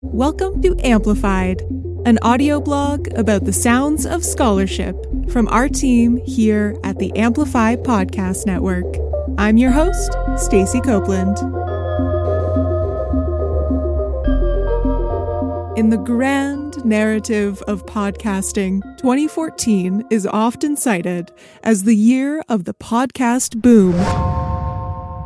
Welcome 0.00 0.62
to 0.62 0.76
Amplified, 0.84 1.60
an 2.06 2.20
audio 2.22 2.60
blog 2.60 3.08
about 3.18 3.46
the 3.46 3.52
sounds 3.52 4.06
of 4.06 4.24
scholarship 4.24 4.94
from 5.28 5.48
our 5.48 5.68
team 5.68 6.18
here 6.18 6.76
at 6.84 7.00
the 7.00 7.12
Amplify 7.16 7.74
Podcast 7.74 8.46
Network. 8.46 8.86
I'm 9.38 9.56
your 9.56 9.72
host, 9.72 10.16
Stacy 10.36 10.80
Copeland. 10.82 11.36
In 15.76 15.90
the 15.90 16.00
grand 16.00 16.84
narrative 16.84 17.60
of 17.62 17.84
podcasting, 17.86 18.82
2014 18.98 20.04
is 20.10 20.28
often 20.28 20.76
cited 20.76 21.32
as 21.64 21.82
the 21.82 21.96
year 21.96 22.40
of 22.48 22.66
the 22.66 22.74
podcast 22.74 23.60
boom 23.60 23.96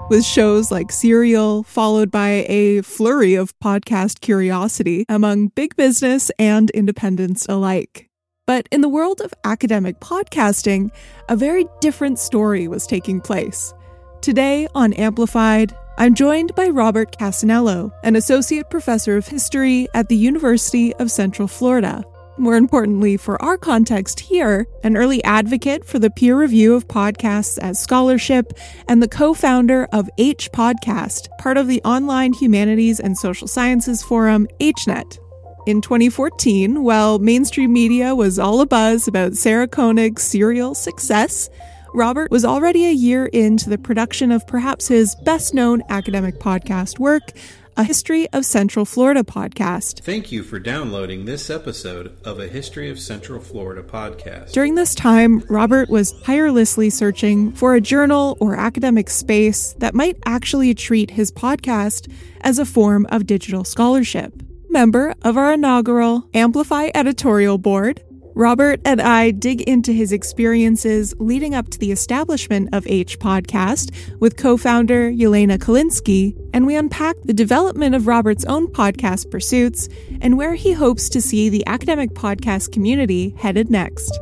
with 0.09 0.25
shows 0.25 0.71
like 0.71 0.93
Serial, 0.93 1.63
followed 1.63 2.11
by 2.11 2.45
a 2.49 2.83
flurry 2.83 3.35
of 3.35 3.59
podcast 3.61 4.21
curiosity 4.21 5.05
among 5.09 5.49
big 5.49 5.77
business 5.77 6.31
and 6.39 6.71
independents 6.71 7.47
alike. 7.49 8.09
But 8.47 8.69
in 8.73 8.81
the 8.81 8.89
world 8.89 9.21
of 9.21 9.33
academic 9.45 10.01
podcasting, 10.01 10.91
a 11.29 11.37
very 11.37 11.67
different 11.81 12.19
story 12.19 12.69
was 12.69 12.87
taking 12.87 13.21
place. 13.21 13.73
Today 14.21 14.69
on 14.75 14.93
Amplified, 14.93 15.77
I'm 15.99 16.15
joined 16.15 16.55
by 16.55 16.69
Robert 16.69 17.17
Cassanello, 17.19 17.93
an 18.03 18.17
associate 18.17 18.71
professor 18.71 19.17
of 19.17 19.29
history 19.29 19.89
at 19.95 20.09
the 20.09 20.17
University 20.17 20.95
of 20.95 21.11
Central 21.11 21.47
Florida. 21.47 22.05
More 22.39 22.57
importantly, 22.57 23.19
for 23.19 23.41
our 23.43 23.59
context 23.59 24.19
here, 24.19 24.67
an 24.83 24.97
early 24.97 25.23
advocate 25.23 25.85
for 25.85 25.99
the 25.99 26.09
peer 26.09 26.37
review 26.37 26.75
of 26.75 26.89
podcasts 26.89 27.59
as 27.59 27.79
scholarship 27.79 28.55
and 28.89 29.03
the 29.03 29.09
co 29.09 29.35
founder 29.35 29.87
of 29.93 30.09
H 30.17 30.51
Podcast, 30.51 31.29
part 31.39 31.59
of 31.59 31.69
the 31.69 31.83
online 31.83 32.33
humanities 32.33 33.01
and 33.01 33.19
social 33.19 33.47
sciences 33.47 34.03
forum 34.03 34.49
HNet. 34.61 35.19
In 35.67 35.83
2014, 35.83 36.83
while 36.83 37.19
mainstream 37.19 37.73
media 37.73 38.15
was 38.15 38.39
all 38.39 38.65
abuzz 38.65 39.07
about 39.07 39.35
Sarah 39.35 39.69
Koenig's 39.69 40.23
serial 40.23 40.75
success, 40.75 41.51
Robert 41.95 42.31
was 42.31 42.47
already 42.47 42.87
a 42.87 42.93
year 42.93 43.27
into 43.27 43.69
the 43.69 43.77
production 43.77 44.33
of 44.33 44.47
perhaps 44.47 44.89
his 44.89 45.15
best 45.17 45.53
known 45.53 45.83
academic 45.91 46.39
podcast 46.41 46.99
work, 46.99 47.33
a 47.77 47.85
History 47.85 48.29
of 48.33 48.45
Central 48.45 48.85
Florida 48.85 49.23
podcast. 49.23 50.03
Thank 50.03 50.31
you 50.31 50.43
for 50.43 50.59
downloading 50.59 51.25
this 51.25 51.49
episode 51.49 52.17
of 52.25 52.39
a 52.39 52.47
History 52.47 52.91
of 52.91 52.99
Central 52.99 53.41
Florida 53.41 53.83
podcast. 53.83 54.53
During 54.53 54.75
this 54.75 54.95
time, 54.95 55.41
Robert 55.49 55.89
was 55.89 56.13
tirelessly 56.23 56.91
searching 56.91 57.53
for 57.53 57.75
a 57.75 57.81
journal 57.81 58.37
or 58.41 58.57
academic 58.57 59.09
space 59.09 59.75
that 59.79 59.95
might 59.95 60.19
actually 60.27 60.75
treat 60.75 61.13
his 61.13 61.33
podcast 61.33 62.13
as 62.43 62.59
a 62.59 62.67
form 62.67 63.07
of 63.11 63.27
digital 63.27 63.65
scholarship. 63.65 64.43
Member 64.69 65.15
of 65.23 65.37
our 65.37 65.55
inaugural 65.55 66.29
Amplify 66.35 66.91
editorial 66.95 67.59
board, 67.59 68.03
Robert 68.35 68.81
and 68.87 69.01
I 69.03 69.31
dig 69.31 69.61
into 69.63 69.93
his 69.93 70.11
experiences 70.11 71.15
leading 71.19 71.55
up 71.55 71.69
to 71.69 71.79
the 71.79 71.93
establishment 71.93 72.71
of 72.73 72.87
H 72.87 73.19
Podcast 73.19 73.93
with 74.21 74.39
co 74.39 74.57
founder 74.57 75.13
Yelena 75.13 75.59
Kalinsky, 75.59 76.35
and 76.55 76.67
we 76.67 76.75
unpack 76.75 77.17
the 77.25 77.35
development 77.35 77.95
of 77.95 78.07
Robert's 78.07 78.47
own 78.47 78.69
podcast 78.69 79.31
pursuits 79.31 79.89
and 80.23 80.39
where 80.39 80.55
he 80.55 80.73
hopes 80.73 81.11
to 81.11 81.21
see 81.21 81.51
the 81.51 81.67
academic 81.67 82.11
podcast 82.11 82.73
community 82.73 83.35
headed 83.37 83.71
next. 83.71 84.19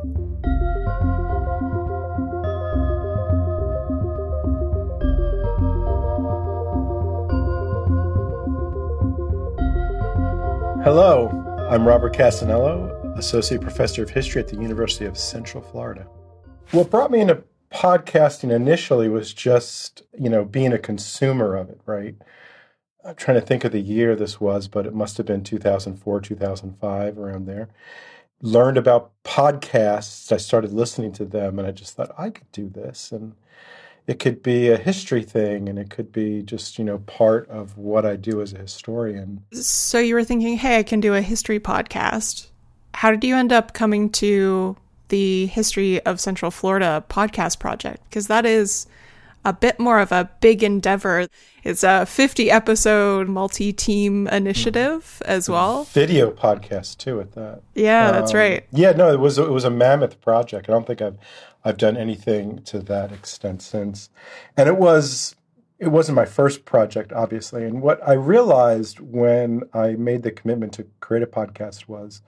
Hello, 10.83 11.29
I'm 11.69 11.87
Robert 11.87 12.13
Cassanello 12.13 13.00
associate 13.15 13.61
professor 13.61 14.03
of 14.03 14.09
history 14.09 14.41
at 14.41 14.47
the 14.47 14.57
University 14.57 15.05
of 15.05 15.17
Central 15.17 15.63
Florida. 15.63 16.07
What 16.71 16.89
brought 16.89 17.11
me 17.11 17.19
into 17.19 17.43
podcasting 17.71 18.51
initially 18.51 19.09
was 19.09 19.33
just, 19.33 20.03
you 20.17 20.29
know, 20.29 20.43
being 20.43 20.73
a 20.73 20.79
consumer 20.79 21.55
of 21.55 21.69
it, 21.69 21.79
right? 21.85 22.15
I'm 23.03 23.15
trying 23.15 23.39
to 23.39 23.45
think 23.45 23.63
of 23.63 23.71
the 23.71 23.79
year 23.79 24.15
this 24.15 24.39
was, 24.39 24.67
but 24.67 24.85
it 24.85 24.93
must 24.93 25.17
have 25.17 25.25
been 25.25 25.43
2004, 25.43 26.21
2005, 26.21 27.17
around 27.17 27.47
there. 27.47 27.69
Learned 28.41 28.77
about 28.77 29.11
podcasts. 29.23 30.31
I 30.31 30.37
started 30.37 30.71
listening 30.71 31.11
to 31.13 31.25
them 31.25 31.57
and 31.59 31.67
I 31.67 31.71
just 31.71 31.95
thought 31.95 32.11
I 32.17 32.29
could 32.29 32.51
do 32.51 32.69
this. 32.69 33.11
And 33.11 33.33
it 34.07 34.19
could 34.19 34.43
be 34.43 34.69
a 34.69 34.77
history 34.77 35.23
thing 35.23 35.69
and 35.69 35.79
it 35.79 35.89
could 35.89 36.11
be 36.11 36.41
just, 36.43 36.77
you 36.77 36.85
know, 36.85 36.99
part 36.99 37.49
of 37.49 37.77
what 37.77 38.05
I 38.05 38.15
do 38.15 38.41
as 38.41 38.53
a 38.53 38.57
historian. 38.57 39.43
So 39.53 39.99
you 39.99 40.15
were 40.15 40.23
thinking, 40.23 40.57
hey, 40.57 40.79
I 40.79 40.83
can 40.83 40.99
do 40.99 41.13
a 41.13 41.21
history 41.21 41.59
podcast 41.59 42.50
how 43.01 43.09
did 43.09 43.23
you 43.23 43.35
end 43.35 43.51
up 43.51 43.73
coming 43.73 44.11
to 44.11 44.77
the 45.07 45.47
History 45.47 45.99
of 46.05 46.19
Central 46.19 46.51
Florida 46.51 47.03
podcast 47.09 47.57
project? 47.57 48.03
Because 48.07 48.27
that 48.27 48.45
is 48.45 48.85
a 49.43 49.51
bit 49.51 49.79
more 49.79 49.99
of 49.99 50.11
a 50.11 50.29
big 50.39 50.61
endeavor. 50.61 51.25
It's 51.63 51.83
a 51.83 52.05
50 52.05 52.51
episode 52.51 53.27
multi 53.27 53.73
team 53.73 54.27
initiative 54.27 55.19
as 55.25 55.49
well. 55.49 55.85
Video 55.85 56.29
podcast 56.29 56.99
too 56.99 57.19
at 57.19 57.31
that. 57.31 57.63
Yeah, 57.73 58.11
that's 58.11 58.33
um, 58.33 58.37
right. 58.37 58.67
Yeah, 58.71 58.91
no, 58.91 59.11
it 59.11 59.19
was 59.19 59.39
it 59.39 59.49
was 59.49 59.63
a 59.63 59.71
mammoth 59.71 60.21
project. 60.21 60.69
I 60.69 60.73
don't 60.73 60.85
think 60.85 61.01
I've 61.01 61.17
I've 61.65 61.77
done 61.77 61.97
anything 61.97 62.61
to 62.65 62.77
that 62.81 63.11
extent 63.11 63.63
since. 63.63 64.11
And 64.55 64.69
it 64.69 64.77
was 64.77 65.35
it 65.79 65.87
wasn't 65.87 66.17
my 66.17 66.25
first 66.25 66.65
project 66.65 67.11
obviously. 67.13 67.63
And 67.63 67.81
what 67.81 67.99
I 68.07 68.13
realized 68.13 68.99
when 68.99 69.63
I 69.73 69.93
made 69.93 70.21
the 70.21 70.29
commitment 70.29 70.73
to 70.73 70.85
create 70.99 71.23
a 71.23 71.25
podcast 71.25 71.87
was 71.87 72.21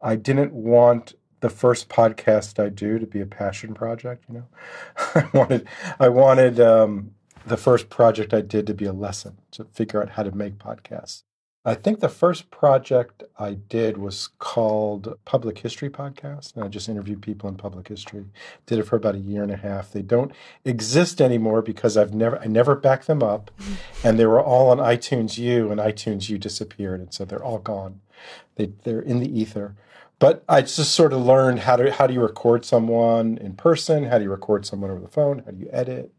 I 0.00 0.16
didn't 0.16 0.52
want 0.52 1.14
the 1.40 1.50
first 1.50 1.88
podcast 1.88 2.62
I 2.62 2.68
do 2.68 2.98
to 2.98 3.06
be 3.06 3.20
a 3.20 3.26
passion 3.26 3.74
project. 3.74 4.24
You 4.28 4.34
know, 4.36 4.46
I 5.14 5.28
wanted 5.32 5.68
I 6.00 6.08
wanted 6.08 6.60
um, 6.60 7.12
the 7.46 7.56
first 7.56 7.88
project 7.88 8.34
I 8.34 8.40
did 8.40 8.66
to 8.66 8.74
be 8.74 8.84
a 8.84 8.92
lesson 8.92 9.38
to 9.52 9.64
figure 9.64 10.02
out 10.02 10.10
how 10.10 10.22
to 10.22 10.32
make 10.32 10.58
podcasts. 10.58 11.22
I 11.66 11.74
think 11.74 11.98
the 11.98 12.08
first 12.08 12.52
project 12.52 13.24
I 13.40 13.54
did 13.54 13.98
was 13.98 14.28
called 14.38 15.18
Public 15.24 15.58
History 15.58 15.90
Podcast, 15.90 16.54
and 16.54 16.62
I 16.62 16.68
just 16.68 16.88
interviewed 16.88 17.22
people 17.22 17.48
in 17.48 17.56
public 17.56 17.88
history. 17.88 18.26
Did 18.66 18.78
it 18.78 18.84
for 18.84 18.94
about 18.94 19.16
a 19.16 19.18
year 19.18 19.42
and 19.42 19.50
a 19.50 19.56
half. 19.56 19.90
They 19.90 20.02
don't 20.02 20.30
exist 20.64 21.20
anymore 21.20 21.62
because 21.62 21.96
I've 21.96 22.14
never 22.14 22.38
I 22.38 22.46
never 22.46 22.76
backed 22.76 23.08
them 23.08 23.20
up, 23.20 23.50
and 24.04 24.16
they 24.16 24.26
were 24.26 24.40
all 24.40 24.70
on 24.70 24.78
iTunes 24.78 25.38
U, 25.38 25.72
and 25.72 25.80
iTunes 25.80 26.28
U 26.28 26.38
disappeared, 26.38 27.00
and 27.00 27.12
so 27.12 27.24
they're 27.24 27.42
all 27.42 27.58
gone. 27.58 28.00
They 28.54 28.66
they're 28.84 29.00
in 29.00 29.18
the 29.18 29.40
ether. 29.40 29.74
But 30.18 30.44
I 30.48 30.62
just 30.62 30.92
sort 30.92 31.12
of 31.12 31.20
learned 31.24 31.60
how 31.60 31.76
to 31.76 31.92
how 31.92 32.06
do 32.06 32.14
you 32.14 32.22
record 32.22 32.64
someone 32.64 33.38
in 33.38 33.54
person, 33.54 34.04
how 34.04 34.18
do 34.18 34.24
you 34.24 34.30
record 34.30 34.64
someone 34.64 34.90
over 34.90 35.00
the 35.00 35.08
phone, 35.08 35.42
how 35.44 35.50
do 35.50 35.58
you 35.58 35.68
edit, 35.72 36.12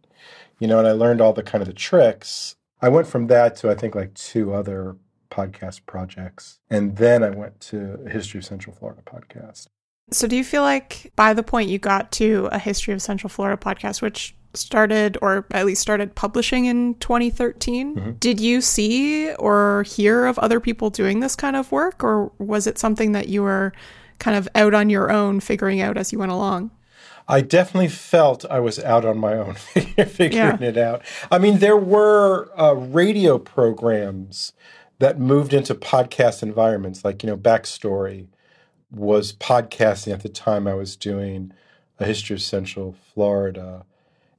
you 0.59 0.67
know, 0.67 0.79
and 0.79 0.87
I 0.87 0.91
learned 0.91 1.21
all 1.21 1.33
the 1.33 1.43
kind 1.43 1.61
of 1.61 1.67
the 1.67 1.73
tricks. 1.73 2.55
I 2.81 2.89
went 2.89 3.07
from 3.07 3.27
that 3.27 3.55
to 3.57 3.71
I 3.71 3.75
think 3.75 3.95
like 3.95 4.13
two 4.13 4.53
other 4.53 4.97
podcast 5.31 5.81
projects, 5.85 6.59
and 6.69 6.97
then 6.97 7.23
I 7.23 7.29
went 7.29 7.59
to 7.61 7.99
a 8.05 8.09
History 8.09 8.39
of 8.39 8.45
Central 8.45 8.75
Florida 8.75 9.01
podcast. 9.05 9.67
So, 10.11 10.27
do 10.27 10.37
you 10.37 10.43
feel 10.43 10.61
like 10.61 11.11
by 11.15 11.33
the 11.33 11.43
point 11.43 11.69
you 11.69 11.79
got 11.79 12.11
to 12.13 12.47
a 12.51 12.59
History 12.59 12.93
of 12.93 13.01
Central 13.01 13.29
Florida 13.29 13.61
podcast, 13.61 14.01
which 14.01 14.35
started 14.57 15.17
or 15.21 15.45
at 15.51 15.65
least 15.65 15.81
started 15.81 16.15
publishing 16.15 16.65
in 16.65 16.95
2013. 16.95 17.95
Mm-hmm. 17.95 18.11
Did 18.13 18.39
you 18.39 18.61
see 18.61 19.33
or 19.35 19.83
hear 19.83 20.25
of 20.25 20.37
other 20.39 20.59
people 20.59 20.89
doing 20.89 21.19
this 21.19 21.35
kind 21.35 21.55
of 21.55 21.71
work, 21.71 22.03
or 22.03 22.31
was 22.37 22.67
it 22.67 22.77
something 22.77 23.11
that 23.13 23.29
you 23.29 23.43
were 23.43 23.73
kind 24.19 24.37
of 24.37 24.47
out 24.55 24.73
on 24.73 24.89
your 24.89 25.11
own 25.11 25.39
figuring 25.39 25.81
out 25.81 25.97
as 25.97 26.11
you 26.11 26.19
went 26.19 26.31
along? 26.31 26.71
I 27.27 27.41
definitely 27.41 27.89
felt 27.89 28.45
I 28.45 28.59
was 28.59 28.79
out 28.79 29.03
on 29.03 29.17
my 29.17 29.33
own 29.33 29.53
figuring 30.07 30.31
yeah. 30.33 30.57
it 30.61 30.77
out. 30.77 31.03
I 31.29 31.39
mean, 31.39 31.59
there 31.59 31.77
were 31.77 32.49
uh, 32.59 32.73
radio 32.73 33.37
programs 33.37 34.53
that 34.99 35.19
moved 35.19 35.53
into 35.53 35.75
podcast 35.75 36.41
environments, 36.41 37.03
like, 37.03 37.21
you 37.23 37.27
know, 37.27 37.37
Backstory 37.37 38.27
was 38.89 39.33
podcasting 39.33 40.13
at 40.13 40.23
the 40.23 40.29
time 40.29 40.67
I 40.67 40.73
was 40.73 40.95
doing 40.95 41.51
a 41.99 42.05
history 42.05 42.35
of 42.35 42.41
Central 42.41 42.95
Florida 43.13 43.85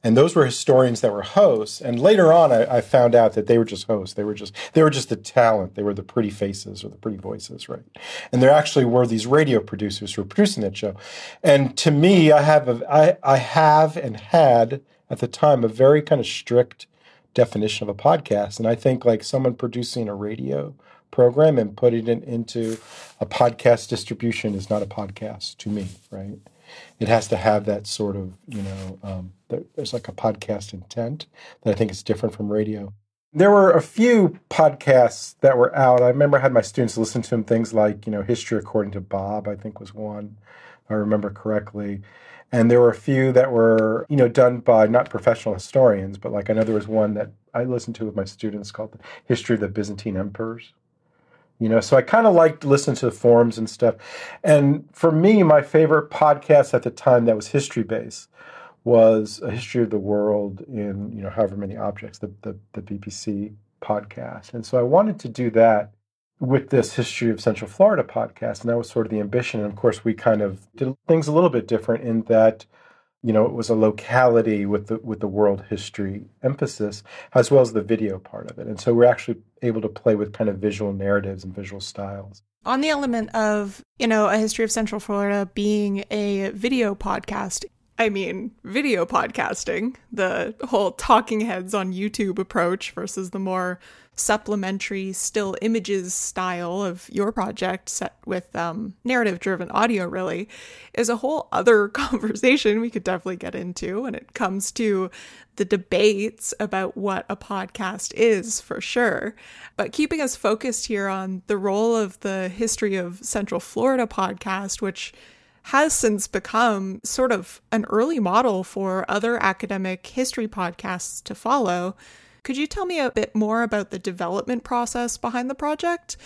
and 0.04 0.16
those 0.16 0.36
were 0.36 0.44
historians 0.44 1.00
that 1.00 1.12
were 1.12 1.22
hosts. 1.22 1.80
And 1.80 2.00
later 2.00 2.32
on, 2.32 2.52
I, 2.52 2.76
I, 2.76 2.80
found 2.80 3.14
out 3.14 3.32
that 3.32 3.46
they 3.48 3.58
were 3.58 3.64
just 3.64 3.86
hosts. 3.88 4.14
They 4.14 4.22
were 4.22 4.34
just 4.34 4.54
they 4.72 4.82
were 4.82 4.90
just 4.90 5.08
the 5.08 5.16
talent. 5.16 5.74
They 5.74 5.82
were 5.82 5.94
the 5.94 6.04
pretty 6.04 6.30
faces 6.30 6.84
or 6.84 6.88
the 6.88 6.96
pretty 6.96 7.18
voices, 7.18 7.68
right? 7.68 7.82
And 8.30 8.40
there 8.40 8.50
actually 8.50 8.84
were 8.84 9.06
these 9.06 9.26
radio 9.26 9.60
producers 9.60 10.14
who 10.14 10.22
were 10.22 10.28
producing 10.28 10.62
that 10.62 10.76
show. 10.76 10.94
And 11.42 11.76
to 11.78 11.90
me, 11.90 12.30
I 12.30 12.42
have 12.42 12.68
a, 12.68 12.92
I, 12.92 13.16
I 13.22 13.36
have 13.38 13.96
and 13.96 14.18
had 14.18 14.80
at 15.10 15.18
the 15.18 15.28
time 15.28 15.64
a 15.64 15.68
very 15.68 16.02
kind 16.02 16.20
of 16.20 16.26
strict 16.26 16.86
definition 17.34 17.88
of 17.88 17.94
a 17.96 18.00
podcast. 18.00 18.58
And 18.58 18.68
I 18.68 18.74
think 18.74 19.04
like 19.04 19.24
someone 19.24 19.54
producing 19.54 20.08
a 20.08 20.14
radio 20.14 20.74
program 21.10 21.58
and 21.58 21.76
putting 21.76 22.06
it 22.06 22.22
into 22.24 22.78
a 23.20 23.26
podcast 23.26 23.88
distribution 23.88 24.54
is 24.54 24.70
not 24.70 24.82
a 24.82 24.86
podcast 24.86 25.56
to 25.58 25.68
me, 25.68 25.88
right? 26.10 26.38
It 26.98 27.08
has 27.08 27.28
to 27.28 27.36
have 27.36 27.64
that 27.66 27.86
sort 27.86 28.16
of 28.16 28.32
you 28.46 28.62
know 28.62 28.98
um, 29.02 29.32
there's 29.74 29.92
like 29.92 30.08
a 30.08 30.12
podcast 30.12 30.72
intent 30.72 31.26
that 31.62 31.70
I 31.70 31.74
think 31.74 31.90
is 31.90 32.02
different 32.02 32.34
from 32.34 32.52
radio. 32.52 32.92
There 33.32 33.50
were 33.50 33.70
a 33.70 33.82
few 33.82 34.40
podcasts 34.50 35.36
that 35.40 35.58
were 35.58 35.74
out. 35.76 36.02
I 36.02 36.08
remember 36.08 36.38
I 36.38 36.40
had 36.40 36.52
my 36.52 36.62
students 36.62 36.96
listen 36.96 37.20
to 37.22 37.30
them, 37.30 37.44
things 37.44 37.74
like, 37.74 38.06
you 38.06 38.12
know, 38.12 38.22
History 38.22 38.58
According 38.58 38.92
to 38.92 39.00
Bob, 39.00 39.46
I 39.46 39.54
think 39.54 39.80
was 39.80 39.92
one, 39.92 40.38
if 40.84 40.90
I 40.90 40.94
remember 40.94 41.30
correctly. 41.30 42.00
And 42.50 42.70
there 42.70 42.80
were 42.80 42.90
a 42.90 42.94
few 42.94 43.30
that 43.32 43.52
were, 43.52 44.06
you 44.08 44.16
know, 44.16 44.28
done 44.28 44.60
by 44.60 44.86
not 44.86 45.10
professional 45.10 45.54
historians, 45.54 46.16
but 46.16 46.32
like 46.32 46.48
I 46.48 46.54
know 46.54 46.64
there 46.64 46.74
was 46.74 46.88
one 46.88 47.12
that 47.14 47.32
I 47.52 47.64
listened 47.64 47.96
to 47.96 48.06
with 48.06 48.16
my 48.16 48.24
students 48.24 48.70
called 48.70 48.92
the 48.92 48.98
History 49.26 49.54
of 49.54 49.60
the 49.60 49.68
Byzantine 49.68 50.16
Emperors. 50.16 50.72
You 51.58 51.68
know, 51.68 51.80
so 51.80 51.96
I 51.96 52.02
kind 52.02 52.26
of 52.26 52.34
liked 52.34 52.64
listening 52.64 52.96
to 52.96 53.06
the 53.06 53.12
forums 53.12 53.58
and 53.58 53.68
stuff. 53.68 53.96
And 54.44 54.88
for 54.92 55.10
me, 55.10 55.42
my 55.42 55.60
favorite 55.60 56.10
podcast 56.10 56.72
at 56.72 56.84
the 56.84 56.90
time 56.90 57.24
that 57.24 57.34
was 57.34 57.48
history 57.48 57.82
based 57.82 58.28
was 58.84 59.40
a 59.42 59.50
history 59.50 59.82
of 59.82 59.90
the 59.90 59.98
world 59.98 60.62
in 60.62 61.12
you 61.12 61.22
know 61.22 61.30
however 61.30 61.56
many 61.56 61.76
objects 61.76 62.18
the, 62.18 62.30
the, 62.42 62.56
the 62.72 62.80
BBC 62.80 63.54
podcast, 63.82 64.54
and 64.54 64.64
so 64.64 64.78
I 64.78 64.82
wanted 64.82 65.18
to 65.20 65.28
do 65.28 65.50
that 65.50 65.92
with 66.40 66.70
this 66.70 66.94
history 66.94 67.30
of 67.30 67.40
Central 67.40 67.68
Florida 67.68 68.04
podcast, 68.04 68.60
and 68.60 68.70
that 68.70 68.78
was 68.78 68.88
sort 68.88 69.06
of 69.06 69.10
the 69.10 69.20
ambition. 69.20 69.60
And 69.60 69.68
of 69.68 69.76
course, 69.76 70.04
we 70.04 70.14
kind 70.14 70.40
of 70.40 70.68
did 70.76 70.94
things 71.06 71.26
a 71.26 71.32
little 71.32 71.50
bit 71.50 71.66
different 71.66 72.04
in 72.04 72.22
that 72.22 72.64
you 73.22 73.32
know 73.32 73.44
it 73.44 73.52
was 73.52 73.68
a 73.68 73.74
locality 73.74 74.66
with 74.66 74.86
the 74.86 74.98
with 74.98 75.20
the 75.20 75.28
world 75.28 75.64
history 75.68 76.26
emphasis 76.42 77.02
as 77.34 77.50
well 77.50 77.60
as 77.60 77.72
the 77.72 77.82
video 77.82 78.18
part 78.18 78.50
of 78.50 78.58
it. 78.58 78.66
And 78.66 78.80
so 78.80 78.94
we're 78.94 79.04
actually 79.04 79.38
able 79.62 79.80
to 79.80 79.88
play 79.88 80.14
with 80.14 80.32
kind 80.32 80.48
of 80.48 80.58
visual 80.58 80.92
narratives 80.92 81.44
and 81.44 81.54
visual 81.54 81.80
styles. 81.80 82.42
On 82.64 82.80
the 82.80 82.88
element 82.88 83.34
of 83.34 83.82
you 83.98 84.06
know 84.06 84.28
a 84.28 84.38
history 84.38 84.64
of 84.64 84.70
central 84.70 85.00
florida 85.00 85.50
being 85.54 86.04
a 86.10 86.50
video 86.50 86.94
podcast 86.94 87.64
I 88.00 88.10
mean, 88.10 88.52
video 88.62 89.04
podcasting, 89.04 89.96
the 90.12 90.54
whole 90.68 90.92
talking 90.92 91.40
heads 91.40 91.74
on 91.74 91.92
YouTube 91.92 92.38
approach 92.38 92.92
versus 92.92 93.30
the 93.30 93.40
more 93.40 93.80
supplementary 94.14 95.12
still 95.12 95.56
images 95.62 96.14
style 96.14 96.82
of 96.82 97.08
your 97.10 97.32
project 97.32 97.88
set 97.88 98.16
with 98.26 98.54
um, 98.54 98.94
narrative 99.04 99.38
driven 99.38 99.70
audio 99.70 100.06
really 100.06 100.48
is 100.94 101.08
a 101.08 101.16
whole 101.16 101.48
other 101.52 101.88
conversation 101.88 102.80
we 102.80 102.90
could 102.90 103.04
definitely 103.04 103.36
get 103.36 103.54
into 103.54 104.02
when 104.02 104.14
it 104.14 104.34
comes 104.34 104.70
to 104.72 105.10
the 105.56 105.64
debates 105.64 106.54
about 106.60 106.96
what 106.96 107.26
a 107.28 107.36
podcast 107.36 108.14
is 108.14 108.60
for 108.60 108.80
sure. 108.80 109.34
But 109.76 109.92
keeping 109.92 110.20
us 110.20 110.36
focused 110.36 110.86
here 110.86 111.08
on 111.08 111.42
the 111.48 111.56
role 111.56 111.96
of 111.96 112.20
the 112.20 112.48
history 112.48 112.94
of 112.94 113.18
central 113.24 113.60
florida 113.60 114.06
podcast 114.06 114.80
which 114.80 115.12
has 115.68 115.92
since 115.92 116.26
become 116.26 116.98
sort 117.04 117.30
of 117.30 117.60
an 117.70 117.84
early 117.90 118.18
model 118.18 118.64
for 118.64 119.04
other 119.06 119.36
academic 119.42 120.06
history 120.06 120.48
podcasts 120.48 121.22
to 121.22 121.34
follow. 121.34 121.94
Could 122.42 122.56
you 122.56 122.66
tell 122.66 122.86
me 122.86 122.98
a 122.98 123.10
bit 123.10 123.34
more 123.34 123.62
about 123.62 123.90
the 123.90 123.98
development 123.98 124.64
process 124.64 125.18
behind 125.18 125.50
the 125.50 125.54
project? 125.54 126.16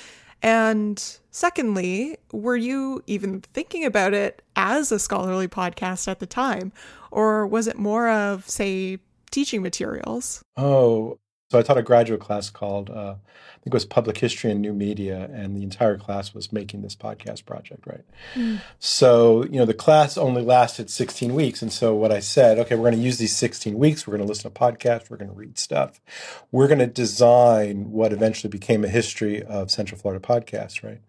And 0.42 1.02
secondly, 1.32 2.18
were 2.30 2.54
you 2.54 3.02
even 3.08 3.40
thinking 3.40 3.84
about 3.84 4.14
it 4.14 4.42
as 4.54 4.92
a 4.92 5.00
scholarly 5.00 5.48
podcast 5.48 6.06
at 6.06 6.20
the 6.20 6.26
time? 6.26 6.72
Or 7.10 7.44
was 7.44 7.66
it 7.66 7.76
more 7.76 8.08
of, 8.08 8.48
say, 8.48 8.98
teaching 9.32 9.60
materials? 9.60 10.44
Oh, 10.56 11.18
so 11.52 11.58
I 11.58 11.62
taught 11.62 11.76
a 11.76 11.82
graduate 11.82 12.20
class 12.20 12.48
called, 12.48 12.88
uh, 12.88 13.16
I 13.16 13.56
think 13.56 13.66
it 13.66 13.74
was 13.74 13.84
Public 13.84 14.16
History 14.16 14.50
and 14.50 14.62
New 14.62 14.72
Media, 14.72 15.28
and 15.34 15.54
the 15.54 15.62
entire 15.62 15.98
class 15.98 16.32
was 16.32 16.50
making 16.50 16.80
this 16.80 16.96
podcast 16.96 17.44
project, 17.44 17.86
right? 17.86 18.06
Mm. 18.32 18.62
So, 18.78 19.44
you 19.44 19.58
know, 19.58 19.66
the 19.66 19.74
class 19.74 20.16
only 20.16 20.40
lasted 20.40 20.88
16 20.88 21.34
weeks. 21.34 21.60
And 21.60 21.70
so 21.70 21.94
what 21.94 22.10
I 22.10 22.20
said, 22.20 22.58
okay, 22.58 22.74
we're 22.74 22.88
going 22.88 22.96
to 22.96 23.04
use 23.04 23.18
these 23.18 23.36
16 23.36 23.76
weeks. 23.76 24.06
We're 24.06 24.12
going 24.12 24.26
to 24.26 24.28
listen 24.28 24.50
to 24.50 24.58
podcasts. 24.58 25.10
We're 25.10 25.18
going 25.18 25.28
to 25.28 25.36
read 25.36 25.58
stuff. 25.58 26.00
We're 26.50 26.68
going 26.68 26.78
to 26.78 26.86
design 26.86 27.90
what 27.90 28.14
eventually 28.14 28.48
became 28.48 28.82
a 28.82 28.88
history 28.88 29.42
of 29.42 29.70
Central 29.70 30.00
Florida 30.00 30.26
podcasts, 30.26 30.82
right? 30.82 31.02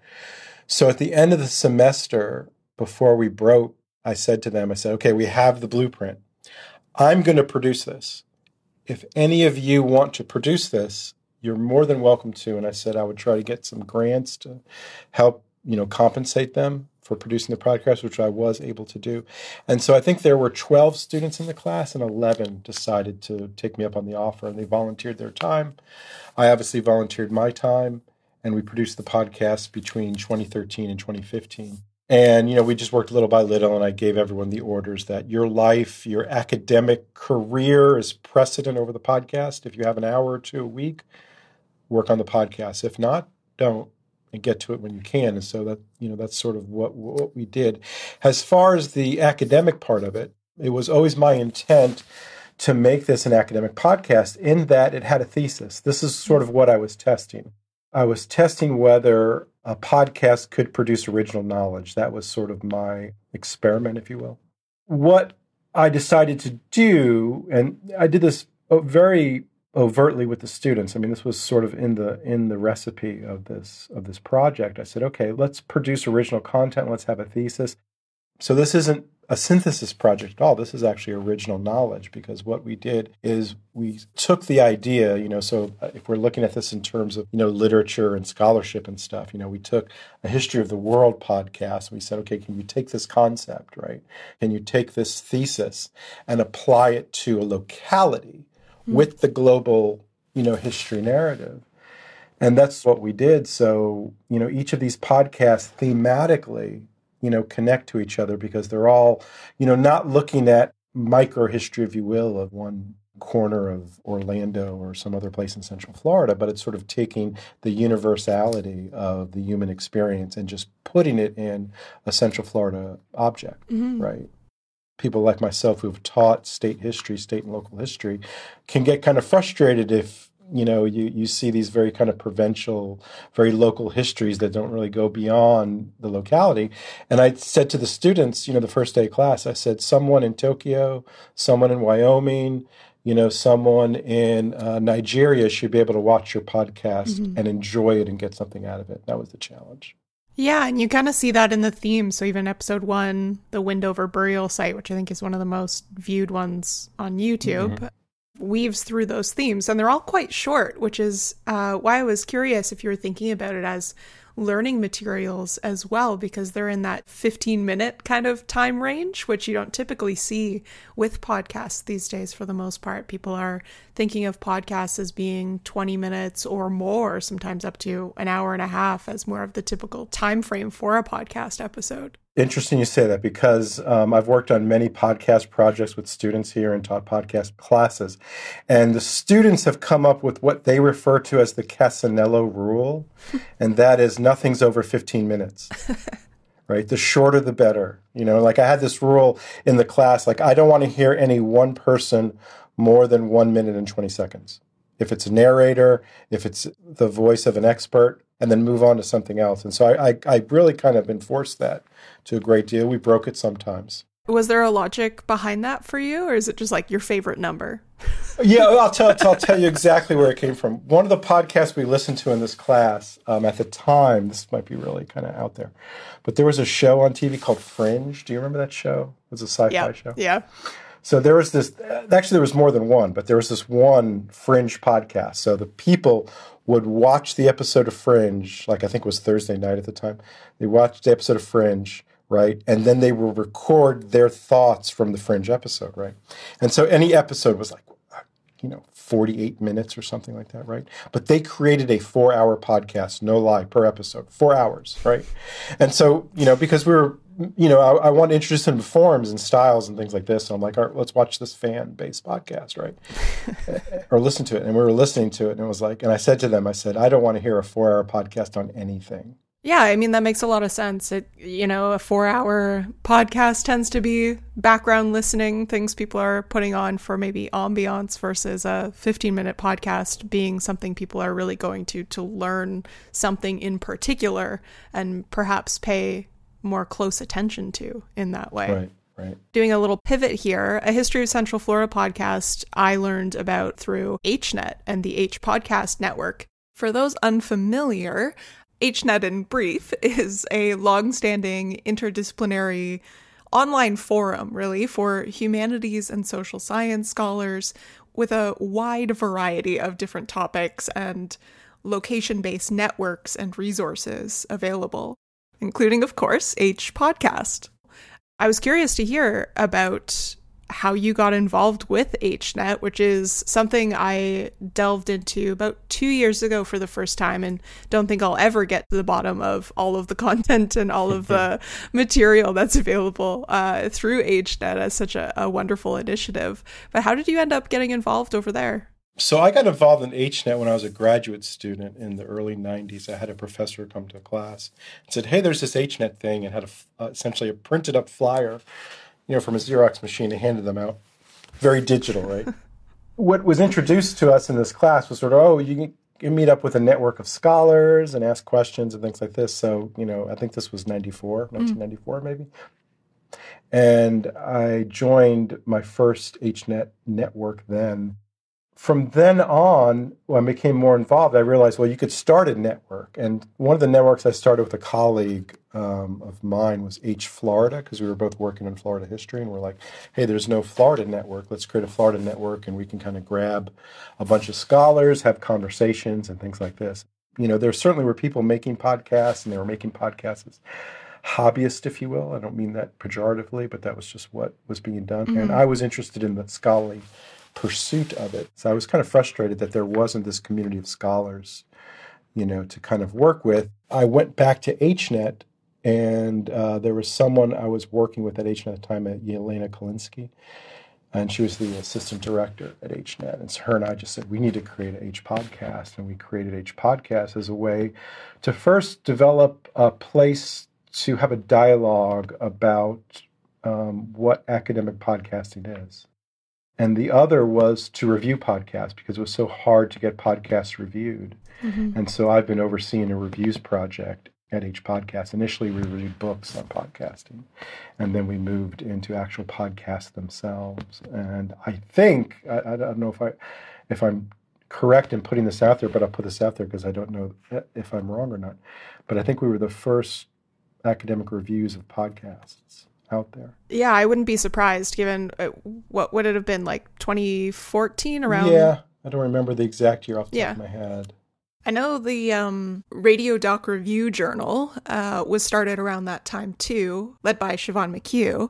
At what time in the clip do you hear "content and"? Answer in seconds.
330.28-330.92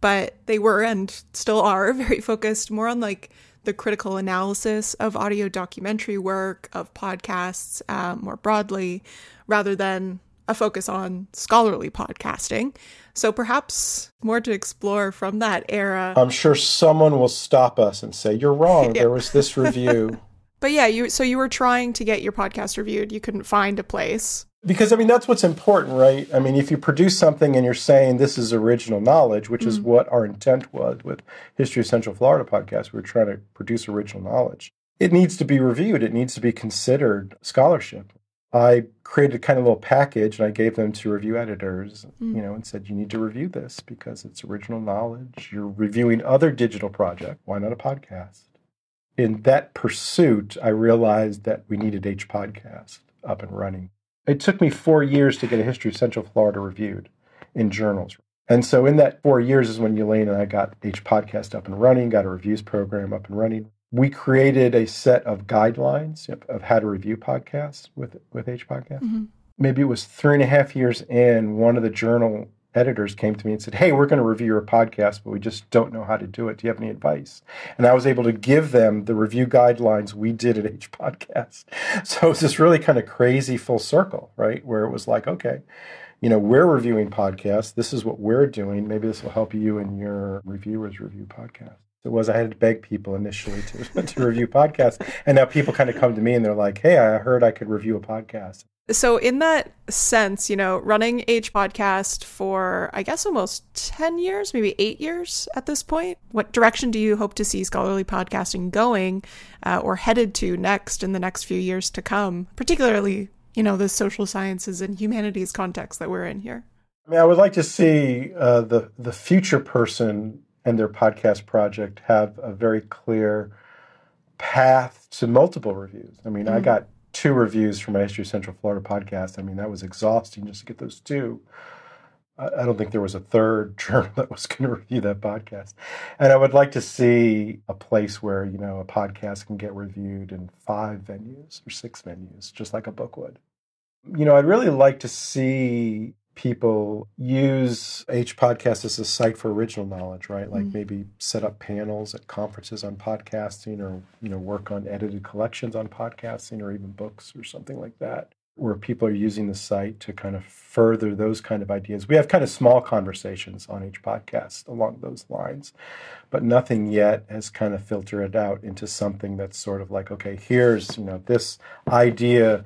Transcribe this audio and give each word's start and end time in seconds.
but 0.00 0.36
they 0.46 0.58
were 0.58 0.82
and 0.82 1.10
still 1.32 1.60
are 1.60 1.92
very 1.92 2.20
focused 2.20 2.70
more 2.70 2.88
on 2.88 3.00
like 3.00 3.30
the 3.64 3.72
critical 3.72 4.16
analysis 4.16 4.94
of 4.94 5.16
audio 5.16 5.48
documentary 5.48 6.18
work, 6.18 6.68
of 6.72 6.92
podcasts 6.94 7.82
uh, 7.88 8.16
more 8.16 8.36
broadly, 8.36 9.02
rather 9.46 9.74
than 9.74 10.20
a 10.48 10.54
focus 10.54 10.88
on 10.88 11.28
scholarly 11.32 11.90
podcasting. 11.90 12.74
So 13.14 13.32
perhaps 13.32 14.10
more 14.22 14.40
to 14.40 14.50
explore 14.50 15.12
from 15.12 15.38
that 15.40 15.64
era. 15.68 16.14
I'm 16.16 16.30
sure 16.30 16.54
someone 16.54 17.18
will 17.18 17.28
stop 17.28 17.78
us 17.78 18.02
and 18.02 18.14
say, 18.14 18.34
You're 18.34 18.54
wrong. 18.54 18.86
yeah. 18.94 19.02
There 19.02 19.10
was 19.10 19.32
this 19.32 19.56
review. 19.56 20.20
but 20.60 20.72
yeah, 20.72 20.86
you 20.86 21.10
so 21.10 21.22
you 21.22 21.38
were 21.38 21.48
trying 21.48 21.92
to 21.94 22.04
get 22.04 22.22
your 22.22 22.32
podcast 22.32 22.76
reviewed. 22.76 23.12
You 23.12 23.20
couldn't 23.20 23.44
find 23.44 23.78
a 23.78 23.84
place. 23.84 24.46
Because 24.64 24.92
I 24.92 24.96
mean 24.96 25.08
that's 25.08 25.26
what's 25.26 25.44
important, 25.44 25.96
right? 25.96 26.28
I 26.32 26.38
mean, 26.38 26.54
if 26.54 26.70
you 26.70 26.78
produce 26.78 27.18
something 27.18 27.56
and 27.56 27.64
you're 27.64 27.74
saying 27.74 28.16
this 28.16 28.38
is 28.38 28.52
original 28.52 29.00
knowledge, 29.00 29.50
which 29.50 29.62
mm-hmm. 29.62 29.70
is 29.70 29.80
what 29.80 30.10
our 30.10 30.24
intent 30.24 30.72
was 30.72 30.98
with 31.02 31.20
History 31.56 31.80
of 31.80 31.86
Central 31.86 32.14
Florida 32.14 32.48
podcast, 32.48 32.92
we 32.92 32.98
were 32.98 33.02
trying 33.02 33.26
to 33.26 33.40
produce 33.54 33.88
original 33.88 34.22
knowledge. 34.22 34.72
It 35.00 35.12
needs 35.12 35.36
to 35.38 35.44
be 35.44 35.58
reviewed. 35.58 36.04
It 36.04 36.12
needs 36.12 36.32
to 36.34 36.40
be 36.40 36.52
considered 36.52 37.34
scholarship. 37.42 38.12
I 38.52 38.84
created 39.02 39.36
a 39.36 39.38
kind 39.38 39.58
of 39.58 39.64
little 39.64 39.78
package 39.78 40.38
and 40.38 40.46
I 40.46 40.50
gave 40.50 40.76
them 40.76 40.92
to 40.92 41.10
review 41.10 41.38
editors, 41.38 42.06
mm. 42.20 42.36
you 42.36 42.42
know, 42.42 42.54
and 42.54 42.66
said, 42.66 42.88
you 42.88 42.94
need 42.94 43.10
to 43.10 43.18
review 43.18 43.48
this 43.48 43.80
because 43.80 44.24
it's 44.24 44.44
original 44.44 44.80
knowledge. 44.80 45.50
You're 45.52 45.68
reviewing 45.68 46.22
other 46.22 46.50
digital 46.50 46.90
project. 46.90 47.40
Why 47.44 47.58
not 47.58 47.72
a 47.72 47.76
podcast? 47.76 48.48
In 49.16 49.42
that 49.42 49.74
pursuit, 49.74 50.56
I 50.62 50.68
realized 50.68 51.44
that 51.44 51.64
we 51.68 51.76
needed 51.76 52.06
H 52.06 52.28
podcast 52.28 53.00
up 53.24 53.42
and 53.42 53.52
running. 53.52 53.90
It 54.26 54.40
took 54.40 54.60
me 54.60 54.70
four 54.70 55.02
years 55.02 55.38
to 55.38 55.46
get 55.46 55.60
a 55.60 55.64
history 55.64 55.90
of 55.90 55.96
Central 55.96 56.24
Florida 56.24 56.60
reviewed 56.60 57.08
in 57.54 57.70
journals. 57.70 58.16
And 58.48 58.64
so 58.64 58.86
in 58.86 58.96
that 58.96 59.22
four 59.22 59.40
years 59.40 59.68
is 59.68 59.78
when 59.78 59.98
Elena 59.98 60.32
and 60.32 60.42
I 60.42 60.44
got 60.44 60.74
H 60.82 61.04
podcast 61.04 61.54
up 61.54 61.66
and 61.66 61.80
running, 61.80 62.08
got 62.10 62.24
a 62.24 62.28
reviews 62.28 62.62
program 62.62 63.12
up 63.12 63.28
and 63.28 63.38
running 63.38 63.70
we 63.92 64.08
created 64.08 64.74
a 64.74 64.86
set 64.86 65.22
of 65.24 65.46
guidelines 65.46 66.28
of 66.48 66.62
how 66.62 66.80
to 66.80 66.86
review 66.86 67.16
podcasts 67.16 67.90
with 67.94 68.16
with 68.32 68.48
H 68.48 68.66
podcast. 68.66 69.02
Mm-hmm. 69.02 69.24
Maybe 69.58 69.82
it 69.82 69.86
was 69.86 70.04
three 70.04 70.34
and 70.34 70.42
a 70.42 70.46
half 70.46 70.74
years 70.74 71.02
in, 71.02 71.56
one 71.56 71.76
of 71.76 71.82
the 71.82 71.90
journal 71.90 72.48
editors 72.74 73.14
came 73.14 73.34
to 73.34 73.46
me 73.46 73.52
and 73.52 73.62
said, 73.62 73.74
Hey, 73.74 73.92
we're 73.92 74.06
going 74.06 74.18
to 74.18 74.24
review 74.24 74.46
your 74.46 74.62
podcast, 74.62 75.20
but 75.22 75.30
we 75.30 75.38
just 75.38 75.68
don't 75.68 75.92
know 75.92 76.04
how 76.04 76.16
to 76.16 76.26
do 76.26 76.48
it. 76.48 76.56
Do 76.56 76.66
you 76.66 76.72
have 76.72 76.80
any 76.80 76.88
advice? 76.88 77.42
And 77.76 77.86
I 77.86 77.92
was 77.92 78.06
able 78.06 78.24
to 78.24 78.32
give 78.32 78.72
them 78.72 79.04
the 79.04 79.14
review 79.14 79.46
guidelines 79.46 80.14
we 80.14 80.32
did 80.32 80.56
at 80.56 80.66
H 80.66 80.90
Podcast. 80.90 81.64
So 82.04 82.26
it 82.26 82.30
was 82.30 82.40
this 82.40 82.58
really 82.58 82.78
kind 82.78 82.98
of 82.98 83.06
crazy 83.06 83.56
full 83.58 83.78
circle, 83.78 84.32
right? 84.36 84.64
Where 84.64 84.84
it 84.84 84.90
was 84.90 85.06
like, 85.06 85.26
okay, 85.26 85.60
you 86.20 86.28
know, 86.28 86.38
we're 86.38 86.66
reviewing 86.66 87.10
podcasts. 87.10 87.74
This 87.74 87.92
is 87.92 88.04
what 88.04 88.18
we're 88.18 88.46
doing. 88.46 88.88
Maybe 88.88 89.06
this 89.06 89.22
will 89.22 89.30
help 89.30 89.52
you 89.52 89.78
in 89.78 89.98
your 89.98 90.40
reviewers 90.44 90.98
review 90.98 91.26
podcast 91.26 91.81
it 92.04 92.10
was 92.10 92.28
I 92.28 92.36
had 92.36 92.50
to 92.50 92.56
beg 92.56 92.82
people 92.82 93.14
initially 93.14 93.62
to, 93.62 94.02
to 94.02 94.26
review 94.26 94.46
podcasts. 94.46 95.04
And 95.26 95.36
now 95.36 95.44
people 95.44 95.72
kind 95.72 95.88
of 95.88 95.96
come 95.96 96.14
to 96.14 96.20
me 96.20 96.34
and 96.34 96.44
they're 96.44 96.54
like, 96.54 96.78
hey, 96.78 96.98
I 96.98 97.18
heard 97.18 97.42
I 97.42 97.52
could 97.52 97.68
review 97.68 97.96
a 97.96 98.00
podcast. 98.00 98.64
So, 98.90 99.16
in 99.16 99.38
that 99.38 99.72
sense, 99.88 100.50
you 100.50 100.56
know, 100.56 100.78
running 100.78 101.24
H 101.28 101.52
podcast 101.52 102.24
for, 102.24 102.90
I 102.92 103.04
guess, 103.04 103.24
almost 103.24 103.62
10 103.74 104.18
years, 104.18 104.52
maybe 104.52 104.74
eight 104.78 105.00
years 105.00 105.48
at 105.54 105.66
this 105.66 105.84
point, 105.84 106.18
what 106.32 106.52
direction 106.52 106.90
do 106.90 106.98
you 106.98 107.16
hope 107.16 107.34
to 107.34 107.44
see 107.44 107.62
scholarly 107.62 108.02
podcasting 108.02 108.72
going 108.72 109.22
uh, 109.62 109.80
or 109.82 109.96
headed 109.96 110.34
to 110.36 110.56
next 110.56 111.04
in 111.04 111.12
the 111.12 111.20
next 111.20 111.44
few 111.44 111.58
years 111.58 111.90
to 111.90 112.02
come, 112.02 112.48
particularly, 112.56 113.28
you 113.54 113.62
know, 113.62 113.76
the 113.76 113.88
social 113.88 114.26
sciences 114.26 114.80
and 114.80 114.98
humanities 114.98 115.52
context 115.52 116.00
that 116.00 116.10
we're 116.10 116.26
in 116.26 116.40
here? 116.40 116.64
I 117.06 117.10
mean, 117.10 117.20
I 117.20 117.24
would 117.24 117.38
like 117.38 117.52
to 117.54 117.62
see 117.62 118.32
uh, 118.36 118.62
the 118.62 118.90
the 118.98 119.12
future 119.12 119.60
person 119.60 120.42
and 120.64 120.78
their 120.78 120.88
podcast 120.88 121.46
project 121.46 122.00
have 122.06 122.38
a 122.42 122.52
very 122.52 122.80
clear 122.80 123.52
path 124.38 125.08
to 125.10 125.26
multiple 125.26 125.74
reviews. 125.74 126.16
I 126.24 126.28
mean, 126.28 126.46
mm-hmm. 126.46 126.56
I 126.56 126.60
got 126.60 126.88
two 127.12 127.32
reviews 127.32 127.78
for 127.78 127.90
my 127.90 128.00
History 128.00 128.24
Central 128.24 128.56
Florida 128.60 128.86
podcast. 128.86 129.38
I 129.38 129.42
mean, 129.42 129.56
that 129.56 129.70
was 129.70 129.82
exhausting 129.82 130.46
just 130.46 130.60
to 130.60 130.66
get 130.66 130.78
those 130.78 131.00
two. 131.00 131.40
I 132.38 132.64
don't 132.64 132.76
think 132.78 132.90
there 132.90 133.00
was 133.00 133.14
a 133.14 133.20
third 133.20 133.76
journal 133.78 134.10
that 134.16 134.30
was 134.30 134.46
going 134.46 134.68
to 134.68 134.76
review 134.76 135.00
that 135.02 135.20
podcast. 135.20 135.74
And 136.18 136.32
I 136.32 136.36
would 136.36 136.54
like 136.54 136.72
to 136.72 136.80
see 136.80 137.60
a 137.68 137.74
place 137.74 138.22
where, 138.22 138.44
you 138.44 138.58
know, 138.58 138.80
a 138.80 138.84
podcast 138.84 139.46
can 139.46 139.56
get 139.56 139.74
reviewed 139.74 140.32
in 140.32 140.50
five 140.66 141.00
venues 141.00 141.66
or 141.66 141.70
six 141.70 142.02
venues, 142.02 142.52
just 142.52 142.72
like 142.72 142.86
a 142.86 142.92
book 142.92 143.16
would. 143.16 143.38
You 144.16 144.24
know, 144.24 144.36
I'd 144.36 144.46
really 144.46 144.70
like 144.70 145.00
to 145.00 145.08
see 145.08 146.14
people 146.42 147.06
use 147.16 148.04
H 148.08 148.36
podcast 148.36 148.84
as 148.84 148.98
a 148.98 149.04
site 149.04 149.38
for 149.38 149.52
original 149.52 149.86
knowledge, 149.86 150.28
right? 150.28 150.50
Like 150.50 150.64
mm-hmm. 150.64 150.76
maybe 150.76 151.04
set 151.20 151.44
up 151.44 151.60
panels 151.60 152.16
at 152.16 152.26
conferences 152.26 152.82
on 152.82 152.96
podcasting 152.96 153.78
or, 153.78 154.02
you 154.20 154.28
know, 154.28 154.38
work 154.38 154.72
on 154.72 154.88
edited 154.88 155.22
collections 155.22 155.76
on 155.76 155.86
podcasting 155.86 156.60
or 156.60 156.72
even 156.72 156.90
books 156.90 157.32
or 157.36 157.44
something 157.44 157.78
like 157.78 157.96
that, 158.00 158.32
where 158.56 158.74
people 158.74 159.06
are 159.06 159.12
using 159.12 159.46
the 159.46 159.54
site 159.54 160.00
to 160.00 160.12
kind 160.12 160.34
of 160.34 160.44
further 160.44 161.14
those 161.14 161.40
kind 161.40 161.62
of 161.62 161.70
ideas. 161.70 162.08
We 162.08 162.16
have 162.16 162.26
kind 162.26 162.42
of 162.42 162.50
small 162.50 162.80
conversations 162.80 163.68
on 163.68 163.84
H 163.84 164.02
podcast 164.02 164.66
along 164.66 164.98
those 165.00 165.24
lines, 165.28 165.72
but 166.30 166.42
nothing 166.42 166.88
yet 166.88 167.24
has 167.28 167.50
kind 167.50 167.72
of 167.72 167.84
filtered 167.84 168.34
it 168.34 168.36
out 168.36 168.64
into 168.64 168.88
something 168.88 169.36
that's 169.36 169.56
sort 169.56 169.80
of 169.80 169.92
like, 169.92 170.10
okay, 170.10 170.34
here's, 170.34 170.98
you 170.98 171.04
know, 171.04 171.22
this 171.24 171.60
idea 171.86 172.64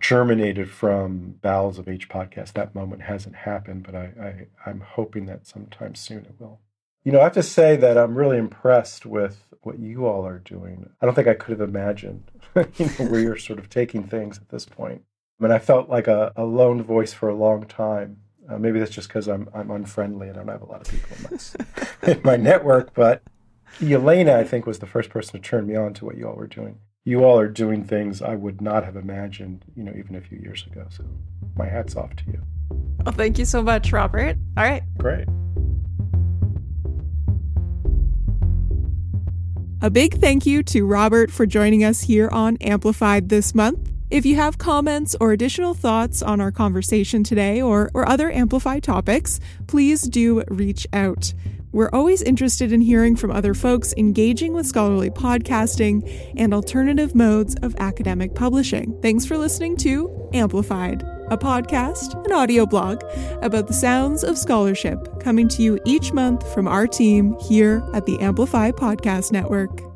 germinated 0.00 0.70
from 0.70 1.36
bowels 1.42 1.78
of 1.78 1.88
H 1.88 2.08
podcast. 2.08 2.52
That 2.52 2.74
moment 2.74 3.02
hasn't 3.02 3.36
happened, 3.36 3.84
but 3.84 3.94
I, 3.94 4.12
I, 4.20 4.46
I'm 4.70 4.80
hoping 4.80 5.26
that 5.26 5.46
sometime 5.46 5.94
soon 5.94 6.24
it 6.24 6.34
will. 6.38 6.60
You 7.04 7.12
know, 7.12 7.20
I 7.20 7.24
have 7.24 7.32
to 7.32 7.42
say 7.42 7.76
that 7.76 7.96
I'm 7.96 8.14
really 8.14 8.38
impressed 8.38 9.06
with 9.06 9.44
what 9.62 9.78
you 9.78 10.06
all 10.06 10.26
are 10.26 10.38
doing. 10.38 10.90
I 11.00 11.06
don't 11.06 11.14
think 11.14 11.28
I 11.28 11.34
could 11.34 11.58
have 11.58 11.68
imagined, 11.68 12.30
you 12.76 12.86
know, 12.86 13.06
where 13.06 13.20
you're 13.20 13.36
sort 13.36 13.58
of 13.58 13.70
taking 13.70 14.04
things 14.04 14.38
at 14.38 14.48
this 14.50 14.66
point. 14.66 15.02
I 15.38 15.44
mean, 15.44 15.52
I 15.52 15.58
felt 15.58 15.88
like 15.88 16.08
a, 16.08 16.32
a 16.36 16.44
lone 16.44 16.82
voice 16.82 17.12
for 17.12 17.28
a 17.28 17.34
long 17.34 17.64
time. 17.64 18.18
Uh, 18.48 18.58
maybe 18.58 18.78
that's 18.78 18.90
just 18.90 19.08
because 19.08 19.28
I'm 19.28 19.48
I'm 19.54 19.70
unfriendly. 19.70 20.28
And 20.28 20.36
I 20.36 20.40
don't 20.40 20.48
have 20.48 20.62
a 20.62 20.66
lot 20.66 20.80
of 20.80 20.92
people 20.92 21.16
in 21.16 21.22
my, 22.02 22.12
in 22.12 22.20
my 22.24 22.36
network. 22.36 22.94
But 22.94 23.22
Elena, 23.82 24.36
I 24.36 24.44
think, 24.44 24.66
was 24.66 24.78
the 24.78 24.86
first 24.86 25.10
person 25.10 25.32
to 25.40 25.48
turn 25.48 25.66
me 25.66 25.76
on 25.76 25.94
to 25.94 26.04
what 26.04 26.16
you 26.16 26.26
all 26.26 26.34
were 26.34 26.46
doing 26.46 26.78
you 27.08 27.24
all 27.24 27.38
are 27.38 27.48
doing 27.48 27.82
things 27.82 28.20
I 28.20 28.34
would 28.34 28.60
not 28.60 28.84
have 28.84 28.94
imagined, 28.94 29.64
you 29.74 29.82
know, 29.82 29.94
even 29.96 30.14
a 30.14 30.20
few 30.20 30.36
years 30.36 30.66
ago. 30.70 30.86
So 30.90 31.04
my 31.56 31.66
hat's 31.66 31.96
off 31.96 32.14
to 32.16 32.24
you. 32.26 32.42
Well, 33.02 33.14
thank 33.14 33.38
you 33.38 33.46
so 33.46 33.62
much, 33.62 33.92
Robert. 33.92 34.36
All 34.58 34.64
right. 34.64 34.82
Great. 34.98 35.26
A 39.80 39.88
big 39.88 40.20
thank 40.20 40.44
you 40.44 40.62
to 40.64 40.84
Robert 40.84 41.30
for 41.30 41.46
joining 41.46 41.82
us 41.82 42.02
here 42.02 42.28
on 42.30 42.58
Amplified 42.60 43.30
this 43.30 43.54
month. 43.54 43.90
If 44.10 44.26
you 44.26 44.36
have 44.36 44.58
comments 44.58 45.16
or 45.18 45.32
additional 45.32 45.72
thoughts 45.72 46.22
on 46.22 46.42
our 46.42 46.52
conversation 46.52 47.24
today 47.24 47.62
or, 47.62 47.90
or 47.94 48.06
other 48.06 48.30
Amplified 48.30 48.82
topics, 48.82 49.40
please 49.66 50.02
do 50.02 50.44
reach 50.48 50.86
out. 50.92 51.32
We're 51.72 51.90
always 51.92 52.22
interested 52.22 52.72
in 52.72 52.80
hearing 52.80 53.14
from 53.14 53.30
other 53.30 53.52
folks 53.52 53.92
engaging 53.96 54.54
with 54.54 54.66
scholarly 54.66 55.10
podcasting 55.10 56.32
and 56.36 56.54
alternative 56.54 57.14
modes 57.14 57.54
of 57.62 57.76
academic 57.78 58.34
publishing. 58.34 58.98
Thanks 59.02 59.26
for 59.26 59.36
listening 59.36 59.76
to 59.78 60.30
Amplified, 60.32 61.02
a 61.30 61.36
podcast, 61.36 62.24
an 62.24 62.32
audio 62.32 62.64
blog 62.64 63.02
about 63.42 63.66
the 63.66 63.74
sounds 63.74 64.24
of 64.24 64.38
scholarship 64.38 65.20
coming 65.20 65.46
to 65.48 65.62
you 65.62 65.78
each 65.84 66.12
month 66.12 66.50
from 66.54 66.66
our 66.66 66.86
team 66.86 67.36
here 67.38 67.82
at 67.92 68.06
the 68.06 68.18
Amplify 68.20 68.70
Podcast 68.70 69.30
Network. 69.30 69.87